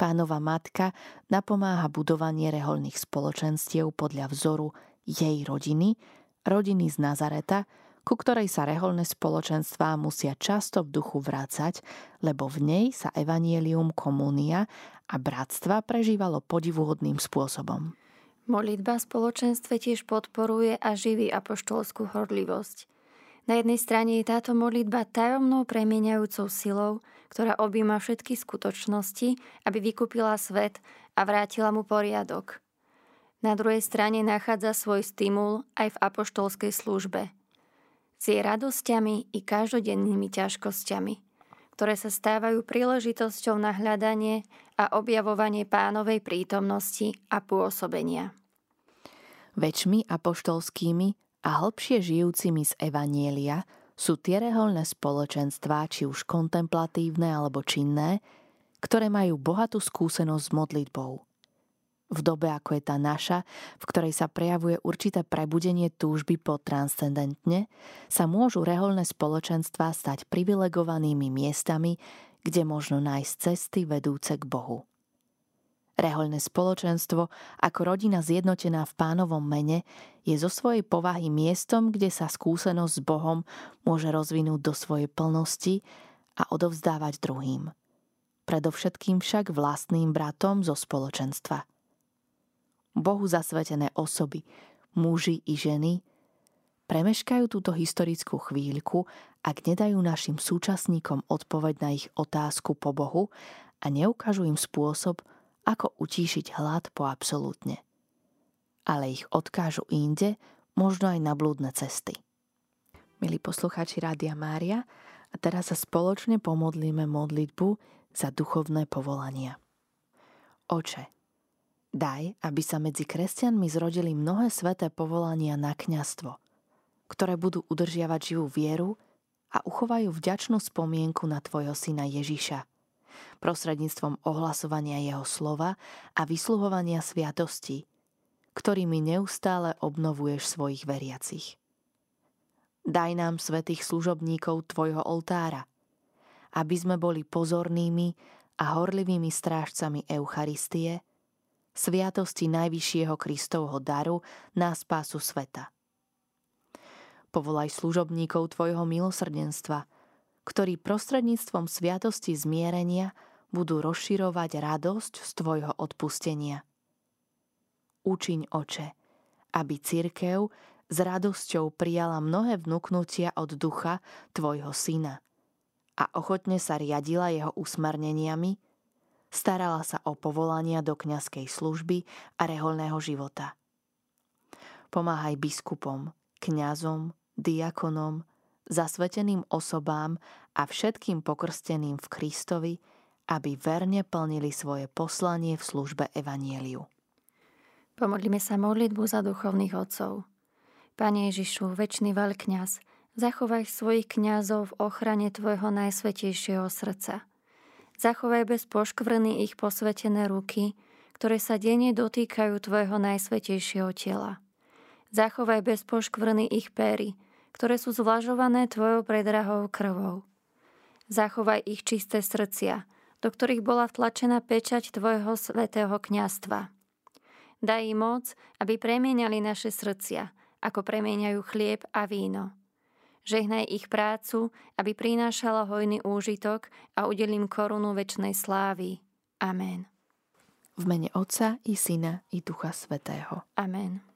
Pánova 0.00 0.40
matka 0.40 0.96
napomáha 1.28 1.92
budovanie 1.92 2.48
reholných 2.48 2.96
spoločenstiev 2.96 3.92
podľa 3.92 4.32
vzoru 4.32 4.72
jej 5.04 5.44
rodiny, 5.44 6.00
rodiny 6.46 6.88
z 6.88 6.96
Nazareta, 7.00 7.68
ku 8.00 8.16
ktorej 8.16 8.48
sa 8.48 8.64
reholné 8.64 9.04
spoločenstvá 9.04 9.94
musia 10.00 10.32
často 10.34 10.80
v 10.82 10.92
duchu 10.98 11.20
vrácať, 11.20 11.84
lebo 12.24 12.48
v 12.48 12.58
nej 12.64 12.86
sa 12.90 13.12
evanielium, 13.12 13.92
komúnia 13.92 14.64
a 15.06 15.14
bratstva 15.20 15.84
prežívalo 15.84 16.40
podivuhodným 16.40 17.20
spôsobom. 17.20 17.92
Modlitba 18.50 18.98
spoločenstve 18.98 19.78
tiež 19.78 20.08
podporuje 20.10 20.74
a 20.80 20.98
živí 20.98 21.30
apoštolskú 21.30 22.10
horlivosť. 22.10 22.90
Na 23.46 23.58
jednej 23.58 23.78
strane 23.78 24.18
je 24.18 24.26
táto 24.26 24.54
modlitba 24.58 25.06
tajomnou 25.06 25.62
premieňajúcou 25.66 26.46
silou, 26.50 26.92
ktorá 27.30 27.54
objíma 27.58 28.02
všetky 28.02 28.34
skutočnosti, 28.34 29.38
aby 29.66 29.78
vykúpila 29.78 30.34
svet 30.34 30.82
a 31.14 31.22
vrátila 31.22 31.70
mu 31.70 31.86
poriadok. 31.86 32.58
Na 33.40 33.56
druhej 33.56 33.80
strane 33.80 34.20
nachádza 34.20 34.76
svoj 34.76 35.00
stimul 35.00 35.64
aj 35.72 35.96
v 35.96 36.00
apoštolskej 36.04 36.72
službe. 36.76 37.32
S 38.20 38.24
jej 38.28 38.44
radosťami 38.44 39.32
i 39.32 39.40
každodennými 39.40 40.28
ťažkosťami, 40.28 41.14
ktoré 41.72 41.96
sa 41.96 42.12
stávajú 42.12 42.60
príležitosťou 42.60 43.56
na 43.56 43.72
hľadanie 43.72 44.44
a 44.76 44.92
objavovanie 44.92 45.64
pánovej 45.64 46.20
prítomnosti 46.20 47.16
a 47.32 47.40
pôsobenia. 47.40 48.36
Väčšmi 49.56 50.04
apoštolskými 50.04 51.08
a 51.48 51.64
hlbšie 51.64 52.04
žijúcimi 52.04 52.68
z 52.68 52.76
Evanielia 52.76 53.64
sú 53.96 54.20
tie 54.20 54.40
reholné 54.44 54.84
spoločenstvá, 54.84 55.88
či 55.88 56.04
už 56.04 56.28
kontemplatívne 56.28 57.32
alebo 57.32 57.64
činné, 57.64 58.20
ktoré 58.84 59.08
majú 59.08 59.40
bohatú 59.40 59.80
skúsenosť 59.80 60.44
s 60.44 60.52
modlitbou. 60.52 61.29
V 62.10 62.26
dobe 62.26 62.50
ako 62.50 62.74
je 62.74 62.82
tá 62.82 62.98
naša, 62.98 63.46
v 63.78 63.84
ktorej 63.86 64.10
sa 64.10 64.26
prejavuje 64.26 64.82
určité 64.82 65.22
prebudenie 65.22 65.94
túžby 65.94 66.42
po 66.42 66.58
transcendentne, 66.58 67.70
sa 68.10 68.26
môžu 68.26 68.66
reholné 68.66 69.06
spoločenstvá 69.06 69.94
stať 69.94 70.26
privilegovanými 70.26 71.30
miestami, 71.30 72.02
kde 72.42 72.66
možno 72.66 72.98
nájsť 72.98 73.32
cesty 73.38 73.86
vedúce 73.86 74.34
k 74.34 74.42
Bohu. 74.42 74.90
Rehoľné 76.00 76.40
spoločenstvo 76.40 77.28
ako 77.60 77.80
rodina 77.84 78.24
zjednotená 78.24 78.88
v 78.88 78.96
pánovom 78.96 79.44
mene 79.44 79.84
je 80.24 80.32
zo 80.34 80.48
svojej 80.48 80.80
povahy 80.80 81.28
miestom, 81.28 81.92
kde 81.92 82.08
sa 82.08 82.26
skúsenosť 82.26 82.94
s 82.96 83.04
Bohom 83.04 83.44
môže 83.84 84.08
rozvinúť 84.08 84.60
do 84.64 84.72
svojej 84.72 85.06
plnosti 85.12 85.84
a 86.40 86.48
odovzdávať 86.48 87.20
druhým. 87.20 87.70
Predovšetkým 88.48 89.20
však 89.20 89.52
vlastným 89.52 90.16
bratom 90.16 90.64
zo 90.64 90.72
spoločenstva. 90.72 91.68
Bohu 92.96 93.24
zasvetené 93.26 93.90
osoby, 93.94 94.42
muži 94.98 95.42
i 95.46 95.54
ženy, 95.54 96.02
premeškajú 96.90 97.46
túto 97.46 97.70
historickú 97.70 98.42
chvíľku, 98.42 99.06
ak 99.46 99.62
nedajú 99.64 99.96
našim 100.02 100.36
súčasníkom 100.36 101.24
odpoveď 101.30 101.74
na 101.80 101.90
ich 101.94 102.10
otázku 102.18 102.74
po 102.74 102.90
Bohu 102.90 103.30
a 103.80 103.86
neukážu 103.88 104.44
im 104.44 104.58
spôsob, 104.58 105.22
ako 105.64 105.94
utíšiť 106.02 106.58
hlad 106.58 106.90
po 106.92 107.06
absolútne. 107.06 107.78
Ale 108.84 109.14
ich 109.14 109.24
odkážu 109.30 109.86
inde, 109.92 110.34
možno 110.74 111.12
aj 111.14 111.20
na 111.22 111.32
blúdne 111.38 111.70
cesty. 111.70 112.16
Milí 113.20 113.36
poslucháči 113.38 114.00
Rádia 114.00 114.32
Mária, 114.34 114.88
a 115.30 115.36
teraz 115.38 115.70
sa 115.70 115.76
spoločne 115.78 116.42
pomodlíme 116.42 117.06
modlitbu 117.06 117.78
za 118.10 118.34
duchovné 118.34 118.90
povolania. 118.90 119.62
Oče, 120.70 121.06
daj, 121.90 122.34
aby 122.42 122.62
sa 122.62 122.78
medzi 122.78 123.02
kresťanmi 123.06 123.66
zrodili 123.66 124.14
mnohé 124.14 124.50
sveté 124.50 124.88
povolania 124.90 125.58
na 125.58 125.74
kňastvo, 125.74 126.38
ktoré 127.10 127.34
budú 127.34 127.66
udržiavať 127.66 128.20
živú 128.34 128.46
vieru 128.46 128.90
a 129.50 129.58
uchovajú 129.66 130.14
vďačnú 130.14 130.62
spomienku 130.62 131.26
na 131.26 131.42
Tvojho 131.42 131.74
syna 131.74 132.06
Ježiša, 132.06 132.62
prostredníctvom 133.42 134.22
ohlasovania 134.22 135.02
jeho 135.02 135.26
slova 135.26 135.74
a 136.14 136.22
vysluhovania 136.22 137.02
sviatosti, 137.02 137.82
ktorými 138.54 139.02
neustále 139.02 139.74
obnovuješ 139.82 140.54
svojich 140.54 140.86
veriacich. 140.86 141.58
Daj 142.86 143.10
nám 143.18 143.42
svetých 143.42 143.84
služobníkov 143.84 144.70
Tvojho 144.70 145.02
oltára, 145.04 145.66
aby 146.54 146.74
sme 146.74 146.96
boli 146.96 147.22
pozornými 147.26 148.14
a 148.62 148.78
horlivými 148.78 149.30
strážcami 149.30 150.06
Eucharistie, 150.10 151.02
sviatosti 151.80 152.44
Najvyššieho 152.52 153.16
Kristovho 153.16 153.80
daru 153.80 154.20
na 154.52 154.76
spásu 154.76 155.16
sveta. 155.16 155.72
Povolaj 157.32 157.72
služobníkov 157.72 158.52
Tvojho 158.52 158.84
milosrdenstva– 158.84 159.86
ktorí 160.50 160.80
prostredníctvom 160.80 161.68
sviatosti 161.70 162.34
zmierenia 162.34 163.12
budú 163.54 163.78
rozširovať 163.78 164.58
radosť 164.58 165.12
z 165.22 165.30
Tvojho 165.38 165.72
odpustenia. 165.78 166.66
Učiň, 168.02 168.50
oče, 168.50 168.88
aby 169.54 169.74
cirkev 169.78 170.50
s 170.90 170.96
radosťou 170.98 171.70
prijala 171.70 172.18
mnohé 172.18 172.58
vnúknutia 172.58 173.30
od 173.36 173.54
ducha 173.54 174.02
Tvojho 174.34 174.74
syna 174.74 175.22
a 176.00 176.08
ochotne 176.16 176.56
sa 176.56 176.80
riadila 176.80 177.28
jeho 177.28 177.52
usmerneniami, 177.54 178.56
starala 179.30 179.86
sa 179.86 180.02
o 180.04 180.18
povolania 180.18 180.82
do 180.82 180.98
kňazskej 180.98 181.46
služby 181.46 182.04
a 182.36 182.50
reholného 182.50 182.98
života. 182.98 183.54
Pomáhaj 184.90 185.38
biskupom, 185.38 186.10
kňazom, 186.42 187.14
diakonom, 187.38 188.26
zasveteným 188.66 189.46
osobám 189.48 190.18
a 190.58 190.66
všetkým 190.66 191.22
pokrsteným 191.22 191.96
v 191.98 192.06
Kristovi, 192.10 192.74
aby 193.30 193.54
verne 193.54 194.02
plnili 194.02 194.50
svoje 194.50 194.90
poslanie 194.90 195.54
v 195.54 195.62
službe 195.62 196.10
Evanieliu. 196.18 196.90
Pomodlíme 197.94 198.42
sa 198.42 198.58
modlitbu 198.58 199.02
za 199.06 199.22
duchovných 199.22 199.78
otcov. 199.78 200.26
Pane 200.98 201.30
Ježišu, 201.30 201.70
väčší 201.78 202.10
veľkňaz, 202.10 202.82
zachovaj 203.14 203.68
svojich 203.70 204.10
kňazov 204.10 204.74
v 204.74 204.76
ochrane 204.82 205.30
Tvojho 205.30 205.70
najsvetejšieho 205.70 206.66
srdca. 206.66 207.29
Zachovaj 208.00 208.48
bez 208.48 208.64
poškvrny 208.64 209.44
ich 209.44 209.60
posvetené 209.60 210.24
ruky, 210.24 210.72
ktoré 211.20 211.36
sa 211.36 211.60
denne 211.60 211.92
dotýkajú 211.92 212.56
Tvojho 212.56 212.96
najsvetejšieho 212.96 213.92
tela. 213.92 214.40
Zachovaj 215.12 215.60
bez 215.60 215.84
poškvrny 215.84 216.48
ich 216.48 216.72
péry, 216.72 217.12
ktoré 217.52 217.76
sú 217.76 217.92
zvlažované 217.92 218.72
Tvojou 218.72 219.04
predrahou 219.04 219.68
krvou. 219.68 220.24
Zachovaj 221.12 221.60
ich 221.68 221.84
čisté 221.84 222.24
srdcia, 222.24 222.88
do 223.20 223.28
ktorých 223.28 223.60
bola 223.60 223.84
vtlačená 223.84 224.40
pečať 224.40 224.96
Tvojho 224.96 225.36
svetého 225.36 225.92
kňastva. 225.92 226.72
Daj 227.60 227.82
im 227.84 228.00
moc, 228.00 228.32
aby 228.64 228.80
premieniali 228.80 229.44
naše 229.44 229.68
srdcia, 229.68 230.32
ako 230.64 230.80
premieňajú 230.80 231.40
chlieb 231.44 231.84
a 231.92 232.08
víno. 232.08 232.56
Žehnaj 233.30 233.70
ich 233.70 233.86
prácu, 233.86 234.50
aby 234.74 234.90
prinášala 234.90 235.62
hojný 235.70 236.02
úžitok 236.02 236.66
a 236.98 237.06
udelím 237.06 237.46
korunu 237.46 237.94
väčšnej 237.94 238.34
slávy. 238.34 238.98
Amen. 239.38 239.86
V 240.74 240.84
mene 240.90 241.14
Otca 241.14 241.62
i 241.62 241.78
Syna 241.78 242.26
i 242.34 242.42
Ducha 242.42 242.74
Svetého. 242.74 243.46
Amen. 243.54 244.09